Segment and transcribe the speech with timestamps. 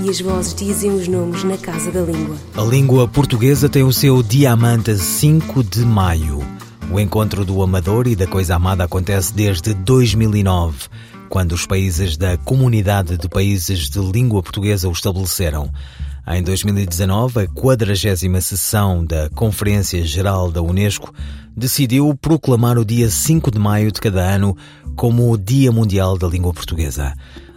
[0.00, 2.36] e as vozes dizem os nomes na Casa da Língua.
[2.54, 6.40] A língua portuguesa tem o seu Diamante 5 de maio.
[6.90, 10.88] O encontro do amador e da coisa amada acontece desde 2009,
[11.28, 15.70] quando os países da Comunidade de Países de Língua Portuguesa o estabeleceram.
[16.26, 21.12] Em 2019, a 40 sessão da Conferência Geral da Unesco
[21.56, 24.56] decidiu proclamar o dia 5 de maio de cada ano
[24.94, 27.12] como o Dia Mundial da Língua Portuguesa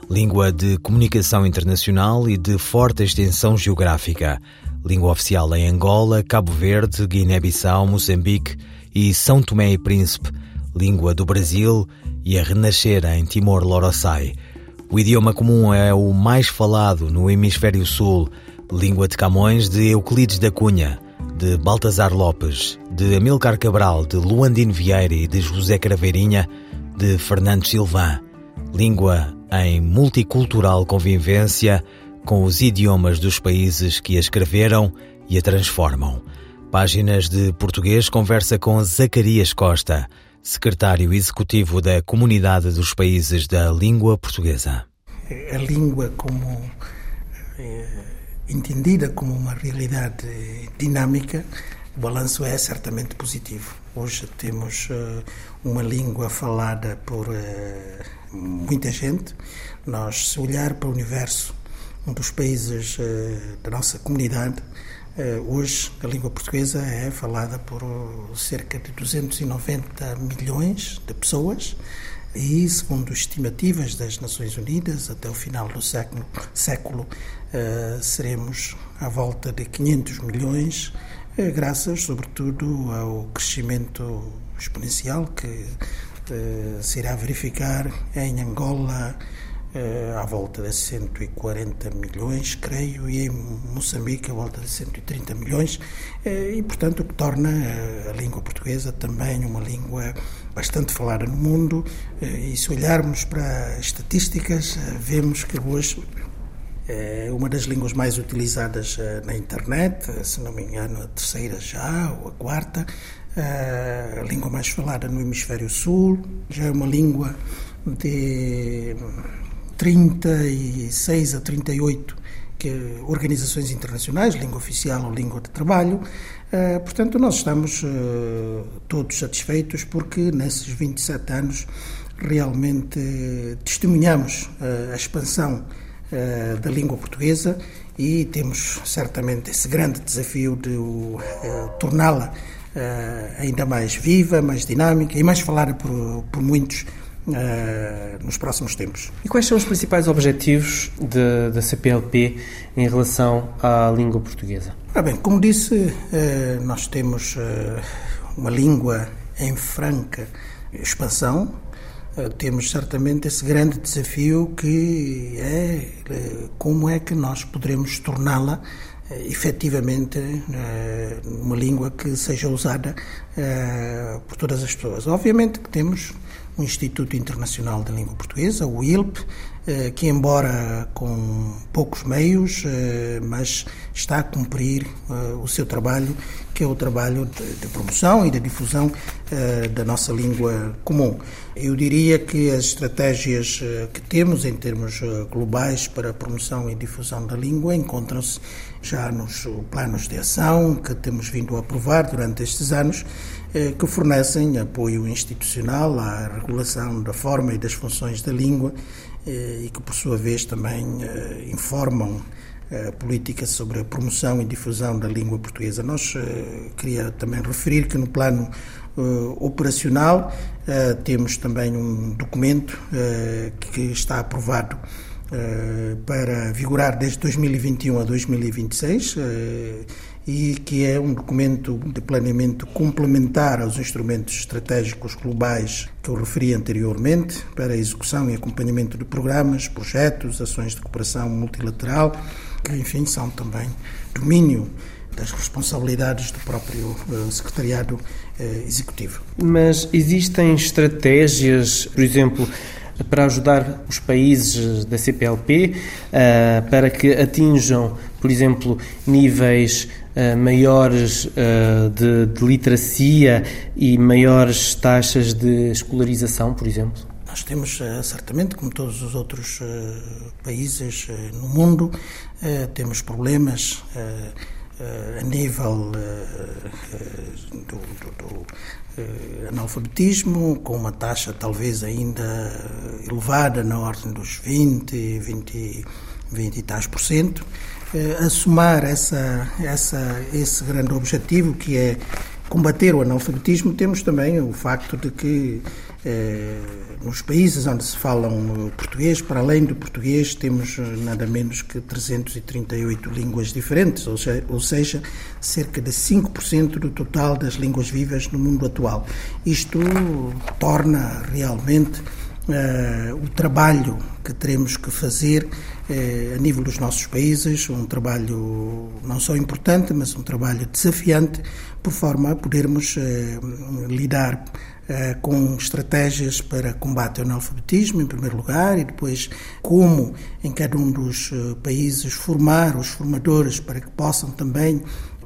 [0.09, 4.39] língua de comunicação internacional e de forte extensão geográfica,
[4.85, 8.55] língua oficial em Angola, Cabo Verde, Guiné-Bissau, Moçambique
[8.93, 10.29] e São Tomé e Príncipe,
[10.75, 11.87] língua do Brasil
[12.23, 14.33] e a renascer em Timor-Loroçai.
[14.89, 18.29] O idioma comum é o mais falado no hemisfério sul,
[18.71, 20.99] língua de Camões de Euclides da Cunha,
[21.37, 26.47] de Baltazar Lopes, de Amilcar Cabral, de Luandino Vieira e de José Craveirinha,
[26.95, 28.24] de Fernando Silvã.
[28.75, 31.81] Língua em multicultural convivência
[32.25, 34.93] com os idiomas dos países que a escreveram
[35.29, 36.21] e a transformam.
[36.73, 40.09] Páginas de Português conversa com Zacarias Costa,
[40.43, 44.83] secretário executivo da Comunidade dos Países da Língua Portuguesa.
[45.53, 46.61] A língua como
[47.57, 47.87] é,
[48.49, 50.27] entendida como uma realidade
[50.77, 51.45] dinâmica,
[51.95, 53.73] o balanço é certamente positivo.
[53.95, 55.23] Hoje temos uh,
[55.63, 59.33] uma língua falada por uh, muita gente.
[59.85, 61.55] Nós, se olhar para o universo,
[62.05, 64.61] um dos países uh, da nossa comunidade,
[65.47, 67.81] hoje a língua portuguesa é falada por
[68.35, 71.77] cerca de 290 milhões de pessoas
[72.35, 77.07] e, segundo estimativas das Nações Unidas, até o final do século, século
[78.01, 80.91] seremos à volta de 500 milhões,
[81.37, 85.65] graças, sobretudo, ao crescimento exponencial que
[86.31, 89.17] eh, se irá verificar em Angola
[89.75, 95.75] uh, à volta de 140 milhões, creio, e em Moçambique à volta de 130 milhões,
[96.25, 97.49] uh, e portanto o que torna
[98.09, 100.13] a língua portuguesa também uma língua
[100.55, 101.83] bastante falada no mundo.
[102.21, 106.01] e se olharmos para as estatísticas, vemos que hoje
[106.87, 112.15] é uma das línguas mais utilizadas na internet, se não me engano, a terceira já,
[112.21, 112.85] ou a quarta
[113.37, 116.19] a língua mais falada no hemisfério sul,
[116.49, 117.35] já é uma língua
[117.85, 118.95] de
[119.77, 122.15] 36 a 38
[122.57, 122.71] que
[123.05, 125.99] organizações internacionais, língua oficial ou língua de trabalho.
[126.85, 127.83] Portanto, nós estamos
[128.87, 131.67] todos satisfeitos porque nesses 27 anos
[132.17, 132.99] realmente
[133.65, 134.49] testemunhamos
[134.93, 135.65] a expansão
[136.61, 137.57] da língua portuguesa
[137.97, 140.77] e temos certamente esse grande desafio de
[141.79, 142.31] torná-la
[142.75, 146.85] uh, ainda mais viva, mais dinâmica e mais falada por, por muitos
[148.23, 149.11] nos próximos tempos.
[149.23, 150.91] E quais são os principais objetivos
[151.51, 152.37] da CPLP
[152.77, 154.75] em relação à língua portuguesa?
[154.93, 155.91] Ah, bem, como disse,
[156.61, 157.35] nós temos
[158.37, 160.27] uma língua em franca
[160.71, 161.51] expansão,
[162.37, 165.91] temos certamente esse grande desafio que é
[166.57, 168.61] como é que nós poderemos torná-la
[169.09, 172.95] eh, efetivamente eh, uma língua que seja usada
[173.37, 175.05] eh, por todas as pessoas.
[175.05, 176.11] Obviamente que temos
[176.57, 179.19] o Instituto Internacional da Língua Portuguesa, o ILP,
[179.95, 182.63] que embora com poucos meios,
[183.23, 184.85] mas está a cumprir
[185.41, 186.15] o seu trabalho,
[186.53, 187.27] que é o trabalho
[187.59, 188.91] de promoção e de difusão
[189.73, 191.17] da nossa língua comum.
[191.55, 193.61] Eu diria que as estratégias
[193.91, 198.39] que temos em termos globais para a promoção e difusão da língua encontram-se
[198.85, 203.03] já nos planos de ação que temos vindo a aprovar durante estes anos,
[203.51, 208.71] eh, que fornecem apoio institucional à regulação da forma e das funções da língua
[209.25, 212.21] eh, e que, por sua vez, também eh, informam
[212.87, 215.83] a política sobre a promoção e difusão da língua portuguesa.
[215.83, 216.15] Nós
[216.75, 218.49] queria também referir que no plano
[219.37, 220.33] operacional
[221.03, 222.75] temos também um documento
[223.59, 224.79] que está aprovado
[226.05, 229.85] para vigorar desde 2021 a 2026 eh,
[230.27, 236.53] e que é um documento de planeamento complementar aos instrumentos estratégicos globais que eu referi
[236.53, 242.11] anteriormente para a execução e acompanhamento de programas, projetos, ações de cooperação multilateral,
[242.63, 243.67] que enfim são também
[244.13, 244.69] domínio
[245.15, 246.95] das responsabilidades do próprio
[247.31, 247.97] secretariado
[248.67, 249.21] executivo.
[249.41, 252.47] Mas existem estratégias, por exemplo,
[253.09, 255.75] para ajudar os países da CPLP
[256.69, 263.43] para que atinjam, por exemplo, níveis uh, maiores uh, de, de, literacia
[263.75, 267.03] e maiores taxas de escolarização, por exemplo?
[267.27, 269.59] Nós temos, uh, certamente, como todos os outros
[270.43, 271.91] países no mundo,
[272.73, 273.83] temos problemas
[275.19, 275.91] a nível
[277.51, 278.45] do, do, do
[279.49, 282.23] analfabetismo, com uma taxa talvez ainda
[283.09, 285.85] elevada, na ordem dos 20, 20,
[286.31, 287.45] 20 e tais por cento.
[287.93, 291.97] Eh, a somar essa, essa, esse grande objetivo que é
[292.49, 295.94] combater o analfabetismo, temos também o facto de que eh,
[297.03, 303.09] nos países onde se falam português, para além do português, temos nada menos que 338
[303.09, 305.01] línguas diferentes, ou seja,
[305.41, 309.05] cerca de 5% do total das línguas vivas no mundo atual.
[309.45, 309.79] Isto
[310.59, 315.47] torna realmente uh, o trabalho que teremos que fazer
[315.87, 321.43] a nível dos nossos países, um trabalho não só importante, mas um trabalho desafiante,
[321.83, 322.97] por forma a podermos
[323.87, 324.43] lidar
[325.21, 329.29] com estratégias para combate ao analfabetismo, em primeiro lugar, e depois
[329.61, 331.31] como em cada um dos
[331.63, 334.83] países formar os formadores para que possam também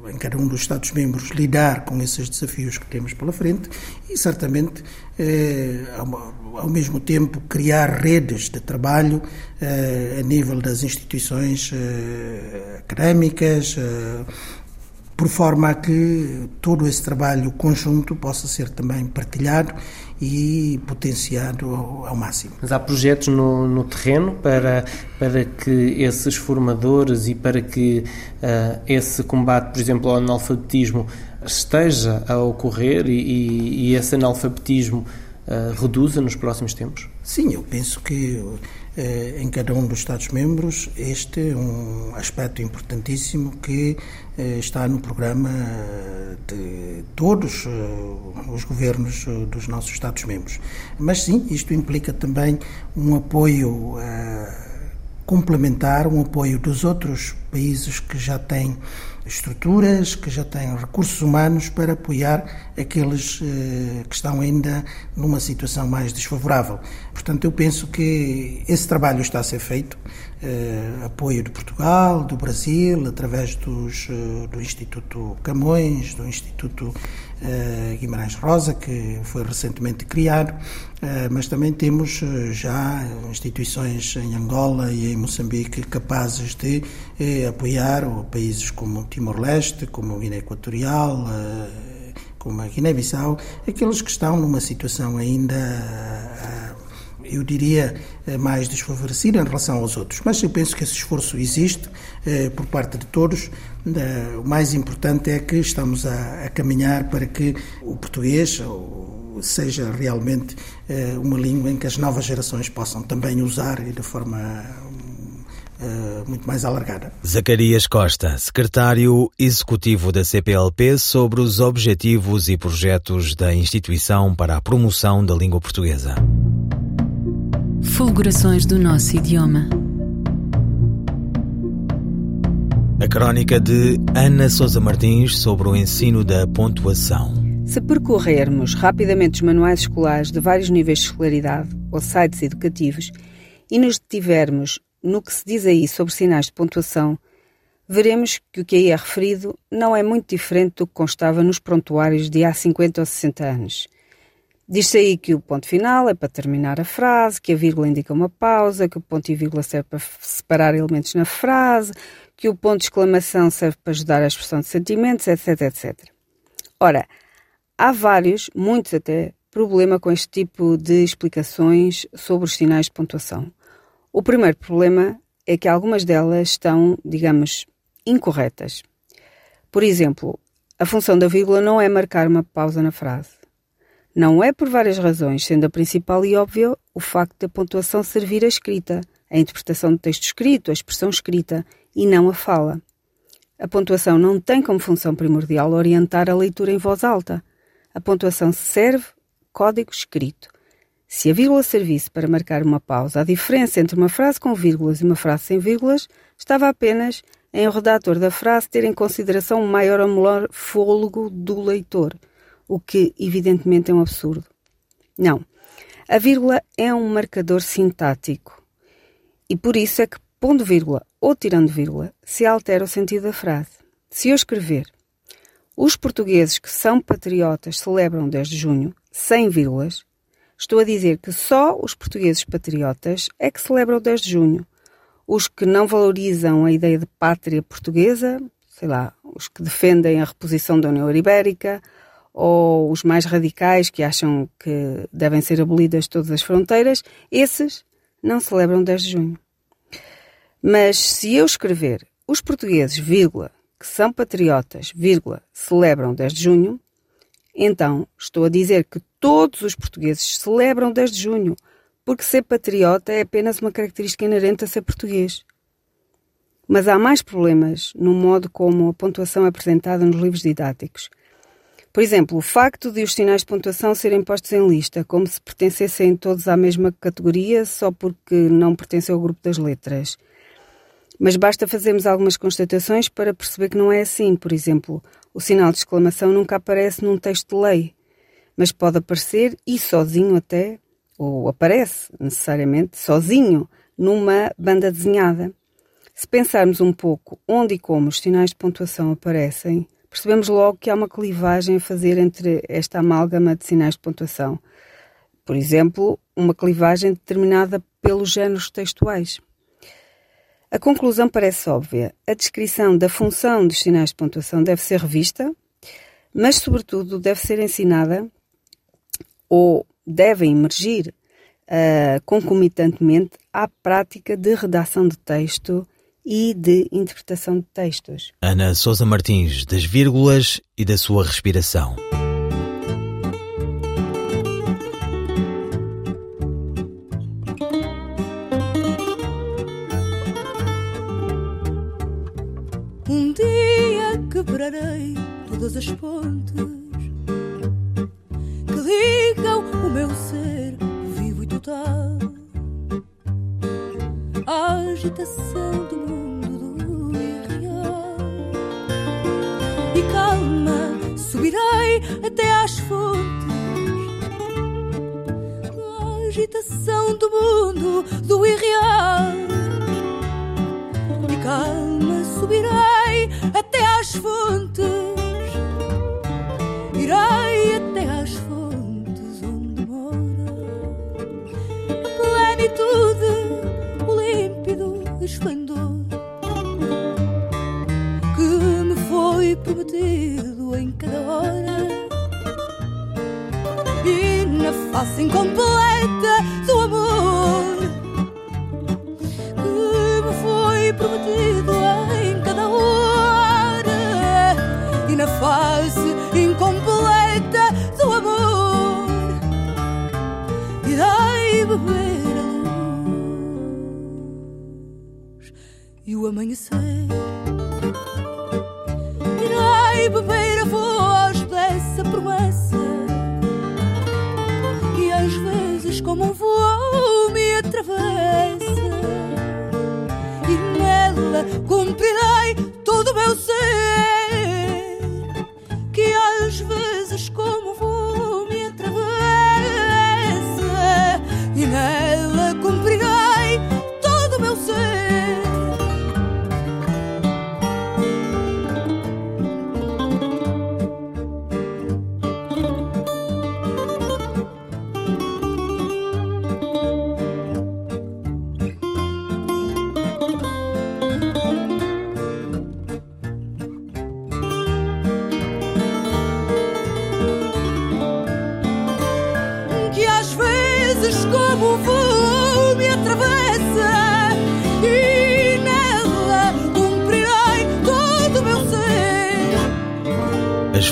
[0.08, 3.68] em cada um dos Estados-membros lidar com esses desafios que temos pela frente
[4.08, 4.82] e certamente
[5.18, 5.84] eh,
[6.56, 9.22] ao mesmo tempo criar redes de trabalho
[9.60, 14.24] eh, a nível das instituições eh, académicas, eh,
[15.20, 19.74] por forma a que todo esse trabalho conjunto possa ser também partilhado
[20.18, 22.54] e potenciado ao, ao máximo.
[22.62, 24.82] Mas há projetos no, no, terreno para,
[25.18, 28.02] para que esses formadores e para que
[28.42, 31.06] uh, esse combate, por exemplo, ao analfabetismo
[31.44, 35.04] esteja a ocorrer e, e, e esse analfabetismo
[35.46, 37.10] uh, reduza nos próximos tempos?
[37.22, 38.42] Sim, eu penso que
[39.40, 40.90] em cada um dos Estados-membros.
[40.96, 43.96] Este é um aspecto importantíssimo que
[44.36, 45.50] eh, está no programa
[46.46, 50.60] de todos eh, os governos dos nossos Estados-membros.
[50.98, 52.58] Mas sim, isto implica também
[52.96, 53.98] um apoio
[55.30, 58.76] complementar, um apoio dos outros países que já têm
[59.24, 64.84] estruturas, que já têm recursos humanos para apoiar aqueles eh, que estão ainda
[65.16, 66.80] numa situação mais desfavorável.
[67.20, 69.98] Portanto, eu penso que esse trabalho está a ser feito,
[70.42, 76.94] eh, apoio de Portugal, do Brasil, através dos, eh, do Instituto Camões, do Instituto
[77.42, 80.54] eh, Guimarães Rosa, que foi recentemente criado,
[81.02, 86.82] eh, mas também temos eh, já instituições em Angola e em Moçambique capazes de
[87.46, 91.26] apoiar países como Timor-Leste, como Guiné Equatorial,
[92.38, 93.36] como a Guiné-Bissau,
[93.68, 95.54] aqueles que estão numa situação ainda
[97.30, 97.94] eu diria,
[98.38, 100.20] mais desfavorecida em relação aos outros.
[100.24, 101.88] Mas eu penso que esse esforço existe
[102.54, 103.50] por parte de todos
[104.38, 108.60] o mais importante é que estamos a, a caminhar para que o português
[109.40, 110.56] seja realmente
[110.88, 114.64] eh, uma língua em que as novas gerações possam também usar e de forma
[115.80, 117.12] eh, muito mais alargada.
[117.26, 124.60] Zacarias Costa, secretário executivo da CPLP, sobre os objetivos e projetos da instituição para a
[124.60, 126.16] promoção da língua portuguesa.
[128.00, 129.68] Fulgurações do nosso idioma.
[132.98, 137.34] A crónica de Ana Sousa Martins sobre o ensino da pontuação.
[137.66, 143.12] Se percorrermos rapidamente os manuais escolares de vários níveis de escolaridade ou sites educativos
[143.70, 147.18] e nos detivermos no que se diz aí sobre sinais de pontuação,
[147.86, 151.58] veremos que o que aí é referido não é muito diferente do que constava nos
[151.58, 153.86] prontuários de há 50 ou 60 anos.
[154.72, 158.12] Diz-se aí que o ponto final é para terminar a frase, que a vírgula indica
[158.12, 161.90] uma pausa, que o ponto e vírgula serve para separar elementos na frase,
[162.36, 166.10] que o ponto de exclamação serve para ajudar a expressão de sentimentos, etc, etc.
[166.78, 167.04] Ora,
[167.76, 173.52] há vários, muitos até, problema com este tipo de explicações sobre os sinais de pontuação.
[174.12, 177.66] O primeiro problema é que algumas delas estão, digamos,
[178.06, 178.84] incorretas.
[179.72, 180.38] Por exemplo,
[180.78, 183.39] a função da vírgula não é marcar uma pausa na frase.
[184.14, 188.44] Não é por várias razões, sendo a principal e óbvia o facto da pontuação servir
[188.44, 189.00] a escrita,
[189.30, 191.64] a interpretação do texto escrito, a expressão escrita
[191.94, 192.82] e não a fala.
[193.58, 197.44] A pontuação não tem como função primordial orientar a leitura em voz alta.
[197.94, 199.04] A pontuação serve
[199.52, 200.48] código escrito.
[201.06, 205.00] Se a vírgula servisse para marcar uma pausa, a diferença entre uma frase com vírgulas
[205.00, 209.62] e uma frase sem vírgulas estava apenas em o redator da frase ter em consideração
[209.62, 212.14] o maior ou menor fôlego do leitor,
[212.70, 214.46] o que evidentemente é um absurdo.
[215.18, 215.44] Não.
[216.08, 218.62] A vírgula é um marcador sintático
[219.48, 223.32] e por isso é que, pondo vírgula ou tirando vírgula, se altera o sentido da
[223.32, 223.72] frase.
[224.08, 224.86] Se eu escrever
[225.76, 230.04] os portugueses que são patriotas celebram 10 de junho, sem vírgulas,
[230.56, 234.64] estou a dizer que só os portugueses patriotas é que celebram 10 de junho.
[235.26, 240.24] Os que não valorizam a ideia de pátria portuguesa, sei lá, os que defendem a
[240.24, 241.82] reposição da União Ibérica,
[242.40, 247.84] ou os mais radicais que acham que devem ser abolidas todas as fronteiras, esses
[248.22, 249.38] não celebram 10 de junho.
[250.62, 256.80] Mas se eu escrever os portugueses, vírgula, que são patriotas, vírgula, celebram 10 de junho,
[257.54, 261.54] então estou a dizer que todos os portugueses celebram 10 de junho,
[262.06, 265.44] porque ser patriota é apenas uma característica inerente a ser português.
[266.66, 271.10] Mas há mais problemas no modo como a pontuação é apresentada nos livros didáticos.
[271.92, 275.40] Por exemplo, o facto de os sinais de pontuação serem postos em lista, como se
[275.40, 280.16] pertencessem todos à mesma categoria só porque não pertencem ao grupo das letras.
[281.18, 284.36] Mas basta fazermos algumas constatações para perceber que não é assim.
[284.36, 285.02] Por exemplo,
[285.34, 287.94] o sinal de exclamação nunca aparece num texto de lei,
[288.56, 290.78] mas pode aparecer e sozinho até,
[291.18, 293.68] ou aparece necessariamente sozinho,
[293.98, 295.52] numa banda desenhada.
[296.14, 300.90] Se pensarmos um pouco onde e como os sinais de pontuação aparecem, percebemos logo que
[300.90, 304.58] há uma clivagem a fazer entre esta amálgama de sinais de pontuação.
[305.44, 309.40] Por exemplo, uma clivagem determinada pelos géneros textuais.
[310.70, 312.14] A conclusão parece óbvia.
[312.26, 315.52] A descrição da função dos sinais de pontuação deve ser revista,
[316.34, 318.28] mas, sobretudo, deve ser ensinada
[319.48, 321.12] ou deve emergir
[321.66, 325.86] uh, concomitantemente à prática de redação de texto
[326.32, 328.30] e de interpretação de textos.
[328.40, 331.96] Ana Sousa Martins, das vírgulas e da sua respiração.
[343.08, 345.14] Um dia quebrarei
[345.48, 346.54] todas as pontes
[348.68, 350.76] que ligam o meu ser
[351.16, 352.20] vivo e total
[354.46, 356.19] à agitação do mundo
[360.50, 363.46] Calma, subirei até às fontes.
[366.02, 369.30] A agitação do mundo do irreal.
[371.28, 374.99] E calma, subirei até às fontes.
[394.92, 396.34] Face incompleta
[396.66, 397.76] do amor
[399.56, 401.72] que me foi prometido
[402.22, 404.56] em cada hora
[405.08, 409.06] e na face incompleta do amor
[410.84, 412.20] irei beber
[416.04, 417.39] e o amanhecer.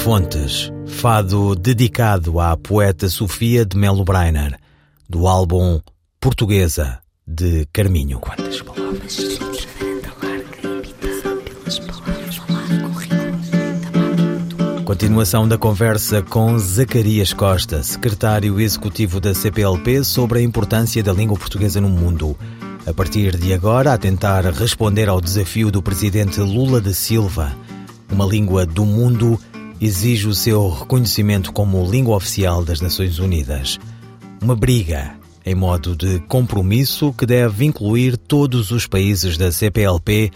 [0.08, 4.58] Fontes, fado dedicado à poeta Sofia de Melo Breiner,
[5.06, 5.82] do álbum
[6.18, 8.18] Portuguesa, de Carminho.
[8.18, 9.38] Quantas palavras?
[14.86, 21.36] Continuação da conversa com Zacarias Costa, secretário executivo da CPLP, sobre a importância da língua
[21.36, 22.34] portuguesa no mundo.
[22.86, 27.54] a partir de agora, a tentar responder ao desafio do presidente Lula da Silva.
[28.10, 29.38] Uma língua do mundo
[29.80, 33.78] exige o seu reconhecimento como língua oficial das Nações Unidas.
[34.42, 40.30] Uma briga em modo de compromisso que deve incluir todos os países da CPLP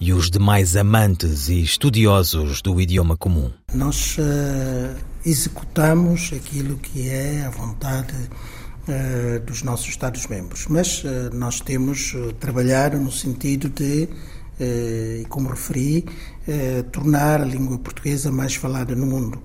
[0.00, 3.50] e os demais amantes e estudiosos do idioma comum.
[3.74, 11.60] Nós uh, executamos aquilo que é a vontade uh, dos nossos Estados-membros, mas uh, nós
[11.60, 14.08] temos trabalhar no sentido de
[14.60, 16.04] e como referi,
[16.92, 19.42] tornar a língua portuguesa mais falada no mundo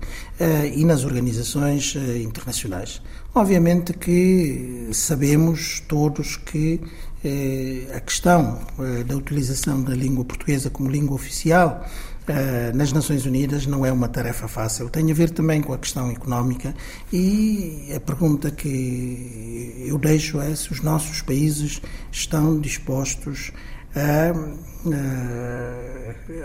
[0.74, 3.02] e nas organizações internacionais.
[3.34, 6.80] Obviamente que sabemos todos que
[7.22, 11.86] eh, a questão eh, da utilização da língua portuguesa como língua oficial
[12.26, 14.88] eh, nas Nações Unidas não é uma tarefa fácil.
[14.88, 16.74] Tem a ver também com a questão económica
[17.12, 23.52] e a pergunta que eu deixo é se os nossos países estão dispostos
[23.94, 24.32] a,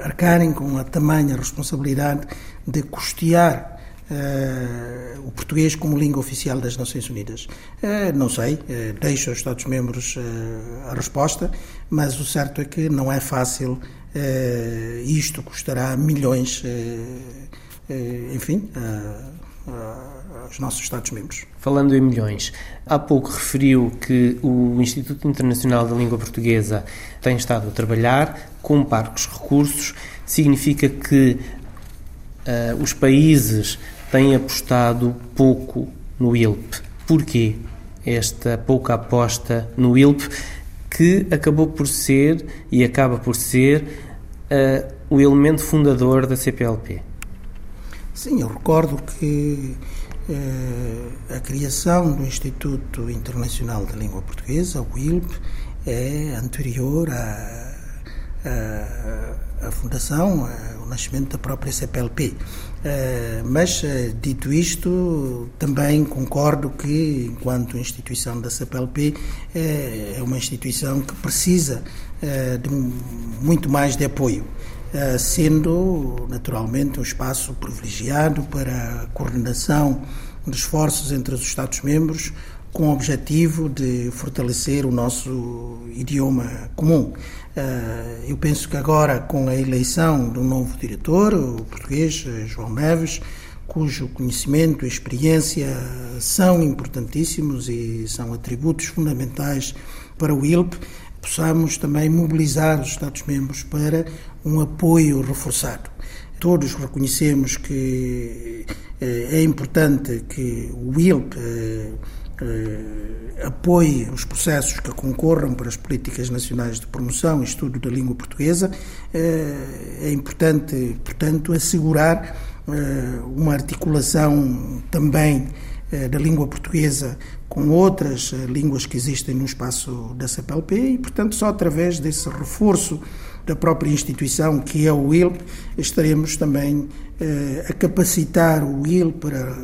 [0.01, 2.27] a arcarem com a tamanha responsabilidade
[2.67, 3.75] de custear
[4.05, 7.47] Uh, o português como língua oficial das Nações Unidas?
[7.81, 8.59] Uh, não sei, uh,
[9.01, 10.15] deixo aos Estados-membros
[10.87, 11.49] a resposta,
[11.89, 13.79] mas o certo é que não é fácil,
[15.03, 16.63] isto custará milhões,
[18.33, 18.69] enfim,
[20.43, 21.45] aos nossos Estados-membros.
[21.59, 22.53] Falando em milhões,
[22.85, 26.85] há pouco referiu que o Instituto Internacional da Língua Portuguesa
[27.21, 29.93] tem estado a trabalhar com parcos recursos,
[30.25, 31.39] significa que
[32.79, 33.79] os países
[34.11, 35.87] tem apostado pouco
[36.19, 36.75] no ILP.
[37.07, 37.55] Porquê
[38.05, 40.21] esta pouca aposta no ILP,
[40.89, 43.83] que acabou por ser e acaba por ser
[44.51, 47.01] uh, o elemento fundador da CPLP?
[48.13, 49.94] Sim, eu recordo que uh,
[51.29, 55.29] a criação do Instituto Internacional da Língua Portuguesa, o ILP,
[55.85, 57.75] é anterior à,
[58.43, 62.33] à, à fundação, ao nascimento da própria CPLP.
[62.87, 69.15] Eh, mas, eh, dito isto, também concordo que, enquanto instituição da CPLP,
[69.55, 71.83] eh, é uma instituição que precisa
[72.61, 74.43] de muito mais de apoio,
[75.19, 80.01] sendo, naturalmente, um espaço privilegiado para a coordenação
[80.47, 82.31] de esforços entre os Estados-membros
[82.75, 87.13] com o objetivo de fortalecer o nosso idioma comum.
[87.55, 92.73] Eh, eu penso que agora, com a eleição do novo diretor, o português eh, João
[92.73, 93.21] Neves,
[93.65, 95.67] cujo conhecimento e experiência
[96.19, 99.73] são importantíssimos e são atributos fundamentais
[100.17, 100.75] para o ILP,
[101.21, 104.05] possamos também mobilizar os Estados-membros para
[104.45, 105.89] um apoio reforçado.
[106.39, 108.65] Todos reconhecemos que
[109.01, 111.91] eh, é importante que o ILP eh,
[113.43, 118.15] apoie os processos que concorram para as políticas nacionais de promoção e estudo da língua
[118.15, 118.69] portuguesa.
[119.13, 122.35] Eh, é importante, portanto, assegurar
[122.67, 125.47] eh, uma articulação também
[125.91, 130.97] eh, da língua portuguesa com outras eh, línguas que existem no espaço da CPLP e,
[130.97, 132.99] portanto, só através desse reforço
[133.45, 135.39] da própria instituição, que é o ILP,
[135.77, 136.87] estaremos também
[137.19, 139.55] eh, a capacitar o ILP para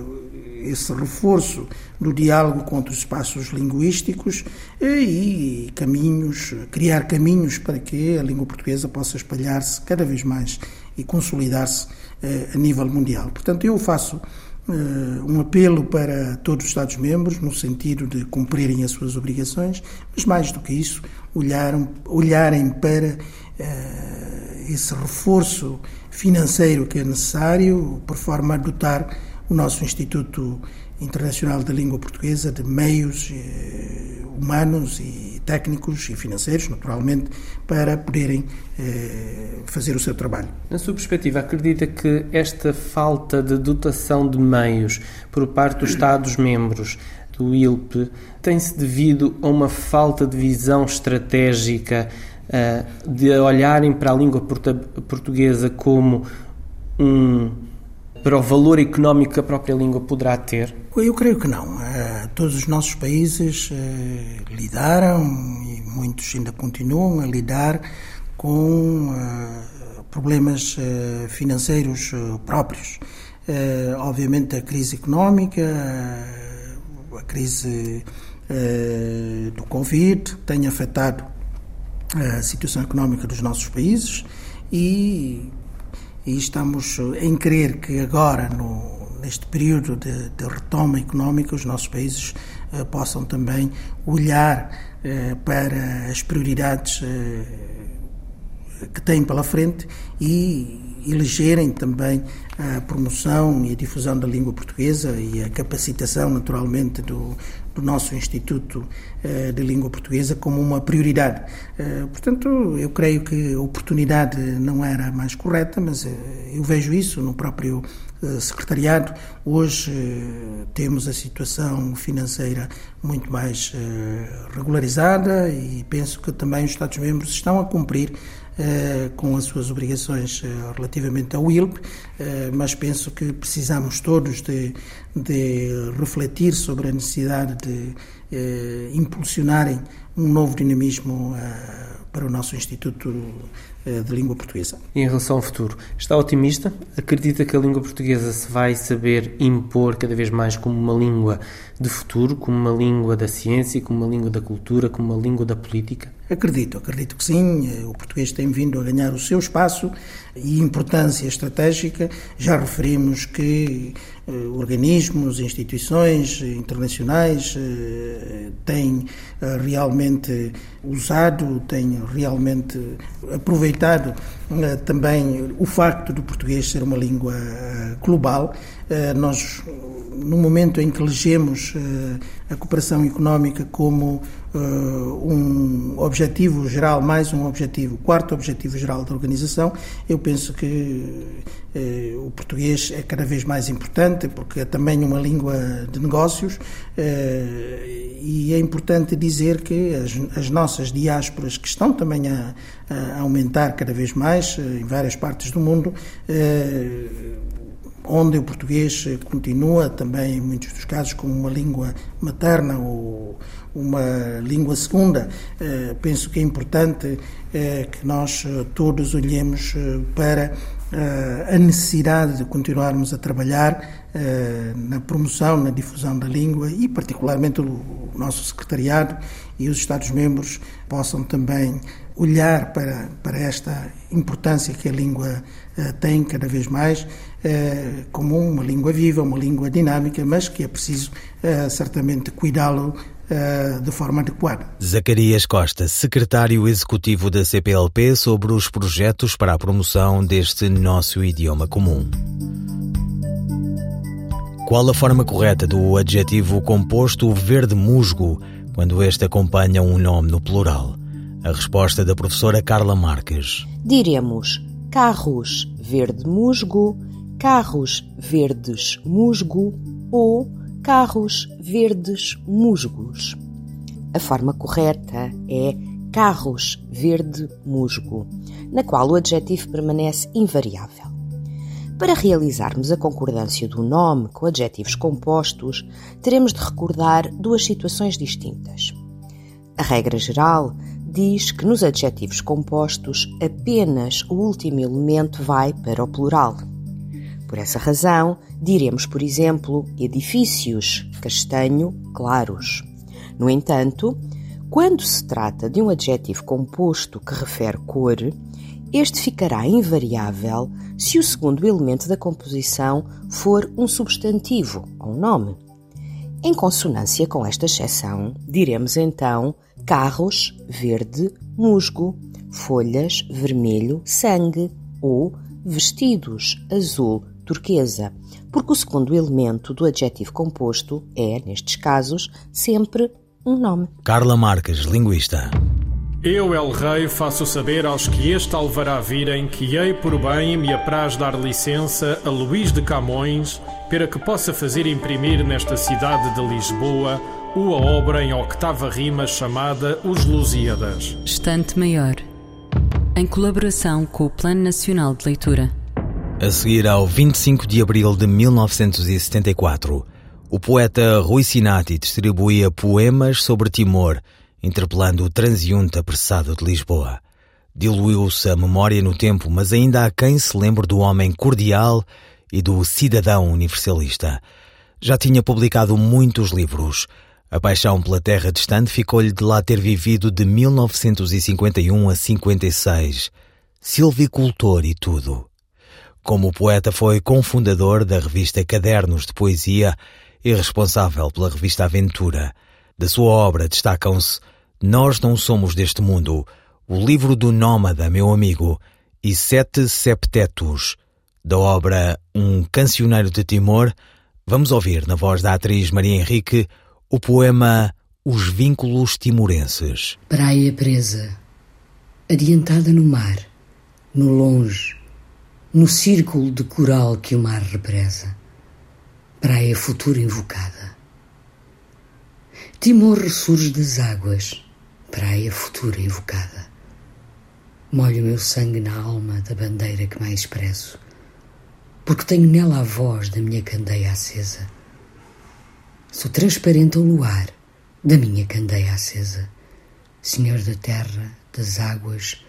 [0.64, 1.68] esse reforço
[2.00, 4.44] do diálogo com os espaços linguísticos
[4.80, 10.60] e caminhos, criar caminhos para que a língua portuguesa possa espalhar-se cada vez mais
[10.98, 11.88] e consolidar-se
[12.22, 13.30] eh, a nível mundial.
[13.32, 14.22] Portanto, eu faço
[14.70, 19.82] eh, um apelo para todos os Estados-membros no sentido de cumprirem as suas obrigações,
[20.16, 21.02] mas mais do que isso,
[21.34, 23.18] olharam, olharem para eh,
[24.70, 29.18] esse reforço financeiro que é necessário, por forma a dotar
[29.50, 30.62] o nosso Instituto
[31.00, 37.32] Internacional da Língua Portuguesa de meios eh, humanos e técnicos e financeiros, naturalmente,
[37.66, 38.46] para poderem
[38.80, 40.48] eh, fazer o seu trabalho.
[40.70, 47.00] Na sua perspectiva, acredita que esta falta de dotação de meios por parte dos Estados-membros
[47.38, 52.31] do ILP tem-se devido a uma falta de visão estratégica eh,
[53.08, 56.26] de olharem para a língua portuguesa como
[57.00, 57.52] um
[58.24, 60.76] para o valor económico que a própria língua poderá ter?
[60.96, 61.78] Eu creio que não.
[61.78, 65.24] Uh, todos os nossos países uh, lidaram,
[65.64, 67.82] e muitos ainda continuam a lidar,
[68.38, 69.14] com
[70.10, 70.76] problemas
[71.30, 72.12] financeiros
[72.44, 73.00] próprios.
[74.00, 75.62] obviamente, a crise económica,
[77.16, 78.04] a crise
[79.56, 81.24] do Covid tem afetado
[82.16, 84.26] a situação económica dos nossos países
[84.72, 85.52] e
[86.26, 91.88] e estamos em crer que agora, no, neste período de, de retoma económica, os nossos
[91.88, 92.36] países
[92.72, 93.72] uh, possam também
[94.06, 94.70] olhar
[95.04, 97.02] uh, para as prioridades
[98.94, 99.88] que têm pela frente
[100.20, 102.24] e elegerem também
[102.58, 107.36] a promoção e a difusão da língua portuguesa e a capacitação, naturalmente, do,
[107.74, 108.88] do nosso Instituto
[109.24, 111.42] eh, de Língua Portuguesa como uma prioridade.
[111.78, 116.10] Eh, portanto, eu creio que a oportunidade não era mais correta, mas eh,
[116.54, 117.82] eu vejo isso no próprio
[118.40, 119.16] secretariado.
[119.44, 119.92] Hoje
[120.76, 122.70] temos a situação financeira
[123.02, 123.74] muito mais
[124.54, 128.14] regularizada e penso que também os Estados-membros estão a cumprir
[129.16, 130.44] com as suas obrigações
[130.76, 131.80] relativamente ao ILP,
[132.54, 134.74] mas penso que precisamos todos de,
[135.16, 137.96] de refletir sobre a necessidade de
[138.32, 139.82] eh, impulsionarem
[140.16, 143.14] um novo dinamismo eh, para o nosso Instituto
[143.86, 144.80] eh, de Língua Portuguesa.
[144.96, 146.72] Em relação ao futuro, está otimista?
[146.98, 151.42] Acredita que a língua portuguesa se vai saber impor cada vez mais como uma língua
[151.82, 155.46] de futuro, como uma língua da ciência, como uma língua da cultura, como uma língua
[155.46, 156.12] da política?
[156.30, 157.68] Acredito, acredito que sim.
[157.68, 159.92] Eh, o português tem vindo a ganhar o seu espaço
[160.36, 162.10] e importância estratégica.
[162.38, 163.94] Já referimos que
[164.28, 169.06] eh, organismos, instituições internacionais eh, têm
[169.42, 172.80] eh, realmente usado, têm realmente
[173.34, 174.14] aproveitado eh,
[174.86, 178.54] também o facto do português ser uma língua eh, global.
[178.90, 179.64] Eh, nós,
[180.16, 181.74] no momento em que elegemos
[182.52, 184.22] a cooperação económica como
[184.54, 189.72] um objetivo geral, mais um objetivo, quarto objetivo geral da organização,
[190.10, 191.26] eu penso que
[192.18, 196.60] o português é cada vez mais importante porque é também uma língua de negócios
[196.98, 202.54] e é importante dizer que as, as nossas diásporas que estão também a,
[202.90, 205.94] a aumentar cada vez mais em várias partes do mundo,
[208.06, 213.40] onde o português continua também, em muitos dos casos, como uma língua materna ou
[213.74, 215.30] uma língua segunda.
[215.60, 217.18] Eh, penso que é importante
[217.92, 219.76] que nós todos olhemos
[220.16, 220.54] para
[221.50, 224.10] a necessidade de continuarmos a trabalhar
[224.74, 229.18] na promoção, na difusão da língua e, particularmente, o nosso secretariado
[229.60, 231.80] e os Estados-membros possam também
[232.16, 235.44] olhar para, para esta importância que a língua
[235.78, 237.08] uh, tem cada vez mais uh,
[238.12, 241.12] como uma língua viva, uma língua dinâmica, mas que é preciso
[241.44, 242.94] uh, certamente cuidá-lo
[243.82, 244.66] de forma adequada.
[244.84, 251.66] Zacarias Costa, secretário executivo da CPLP, sobre os projetos para a promoção deste nosso idioma
[251.66, 252.12] comum.
[254.68, 258.42] Qual a forma correta do adjetivo composto verde musgo
[258.74, 261.01] quando este acompanha um nome no plural?
[261.44, 263.66] A resposta da professora Carla Marques.
[263.84, 266.96] Diremos carros verde musgo,
[267.40, 269.74] carros verdes musgo
[270.12, 270.48] ou
[270.84, 273.36] carros verdes musgos.
[274.14, 275.76] A forma correta é
[276.12, 278.28] carros verde musgo,
[278.72, 281.08] na qual o adjetivo permanece invariável.
[281.98, 285.84] Para realizarmos a concordância do nome com adjetivos compostos,
[286.22, 288.94] teremos de recordar duas situações distintas.
[289.76, 290.76] A regra geral
[291.12, 296.58] diz que nos adjetivos compostos apenas o último elemento vai para o plural.
[297.48, 302.82] Por essa razão, diremos, por exemplo, edifícios castanho claros.
[303.38, 304.18] No entanto,
[304.70, 308.18] quando se trata de um adjetivo composto que refere cor,
[308.94, 315.71] este ficará invariável se o segundo elemento da composição for um substantivo ou um nome.
[316.44, 319.54] Em consonância com esta exceção, diremos então
[319.86, 322.18] carros, verde, musgo,
[322.52, 328.12] folhas, vermelho, sangue ou vestidos, azul, turquesa,
[328.52, 333.12] porque o segundo elemento do adjetivo composto é, nestes casos, sempre
[333.46, 333.88] um nome.
[334.04, 335.52] Carla Marques, linguista.
[336.24, 340.72] Eu, El Rei, faço saber aos que este alvará virem que hei por bem me
[340.72, 346.48] apraz dar licença a Luís de Camões para que possa fazer imprimir nesta cidade de
[346.48, 347.20] Lisboa
[347.56, 351.18] uma obra em octava rima chamada Os Lusíadas.
[351.26, 352.14] Estante Maior,
[353.16, 355.72] em colaboração com o Plano Nacional de Leitura.
[356.40, 360.06] A seguir ao 25 de abril de 1974,
[360.52, 364.22] o poeta Rui Sinati distribuía poemas sobre Timor,
[364.62, 367.20] interpelando o transeunte apressado de Lisboa.
[367.76, 372.04] Diluiu-se a memória no tempo, mas ainda há quem se lembre do homem cordial
[372.52, 374.42] e do cidadão universalista.
[375.02, 377.08] Já tinha publicado muitos livros,
[377.54, 383.30] a paixão pela terra distante ficou-lhe de lá ter vivido de 1951 a 56,
[383.82, 385.50] silvicultor e tudo.
[386.24, 389.98] Como poeta, foi cofundador da revista Cadernos de Poesia
[390.42, 392.56] e responsável pela revista Aventura.
[392.98, 394.40] Da sua obra destacam-se
[394.84, 396.44] Nós Não Somos Deste Mundo,
[396.88, 398.82] o livro do Nómada, meu amigo,
[399.24, 400.96] e Sete Septetos.
[401.46, 403.94] Da obra Um Cancioneiro de Timor,
[404.44, 406.68] vamos ouvir, na voz da atriz Maria Henrique,
[407.08, 407.94] o poema
[408.26, 410.18] Os Vínculos Timorenses.
[410.28, 411.38] Praia presa,
[412.28, 413.38] adiantada no mar,
[414.16, 414.98] no longe,
[415.72, 418.36] no círculo de coral que o mar represa.
[419.40, 420.98] Praia futura invocada.
[422.80, 424.61] Timor ressurge das águas,
[425.12, 426.72] praia futura invocada.
[427.92, 430.98] Molho meu sangue na alma da bandeira que mais prezo,
[432.06, 434.66] porque tenho nela a voz da minha candeia acesa.
[436.10, 437.48] Sou transparente ao luar
[438.02, 439.50] da minha candeia acesa,
[440.22, 442.46] Senhor da terra, das águas,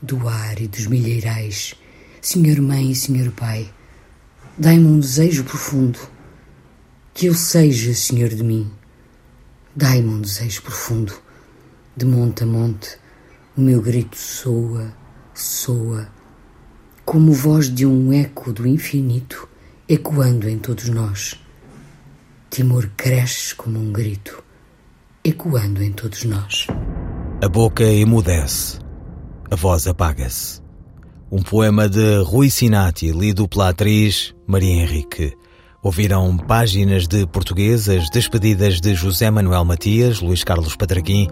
[0.00, 1.74] do ar e dos milheirais,
[2.22, 3.68] Senhor Mãe e Senhor Pai,
[4.56, 5.98] dai-me um desejo profundo,
[7.12, 8.70] que eu seja Senhor de mim.
[9.74, 11.23] Dai-me um desejo profundo,
[11.96, 12.98] de monte a monte,
[13.56, 14.92] o meu grito soa,
[15.34, 16.08] soa,
[17.04, 19.48] como voz de um eco do infinito
[19.88, 21.38] ecoando em todos nós.
[22.50, 24.42] Timor cresce como um grito,
[25.22, 26.66] ecoando em todos nós.
[27.42, 28.78] A boca emudece,
[29.50, 30.62] a voz apaga-se.
[31.30, 35.34] Um poema de Rui Sinati, lido pela atriz Maria Henrique.
[35.82, 41.28] Ouviram páginas de portuguesas despedidas de José Manuel Matias, Luís Carlos Patraquim,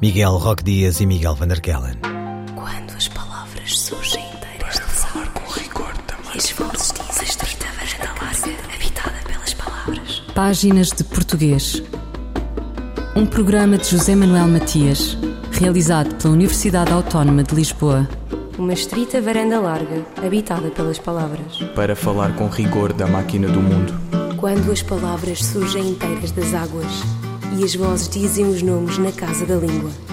[0.00, 1.96] Miguel Roque Dias e Miguel Van der Kellen.
[2.54, 6.32] Quando as palavras surgem inteiras de falar com rigor também.
[6.34, 10.22] E estreita varanda larga, habitada pelas palavras.
[10.34, 11.82] Páginas de Português.
[13.16, 15.16] Um programa de José Manuel Matias,
[15.50, 18.06] realizado pela Universidade Autónoma de Lisboa.
[18.58, 21.56] Uma estrita varanda larga, habitada pelas palavras.
[21.74, 23.98] Para falar com rigor da máquina do mundo.
[24.36, 26.86] Quando as palavras surgem inteiras das águas
[27.58, 30.05] e as vozes dizem os nomes na casa da língua.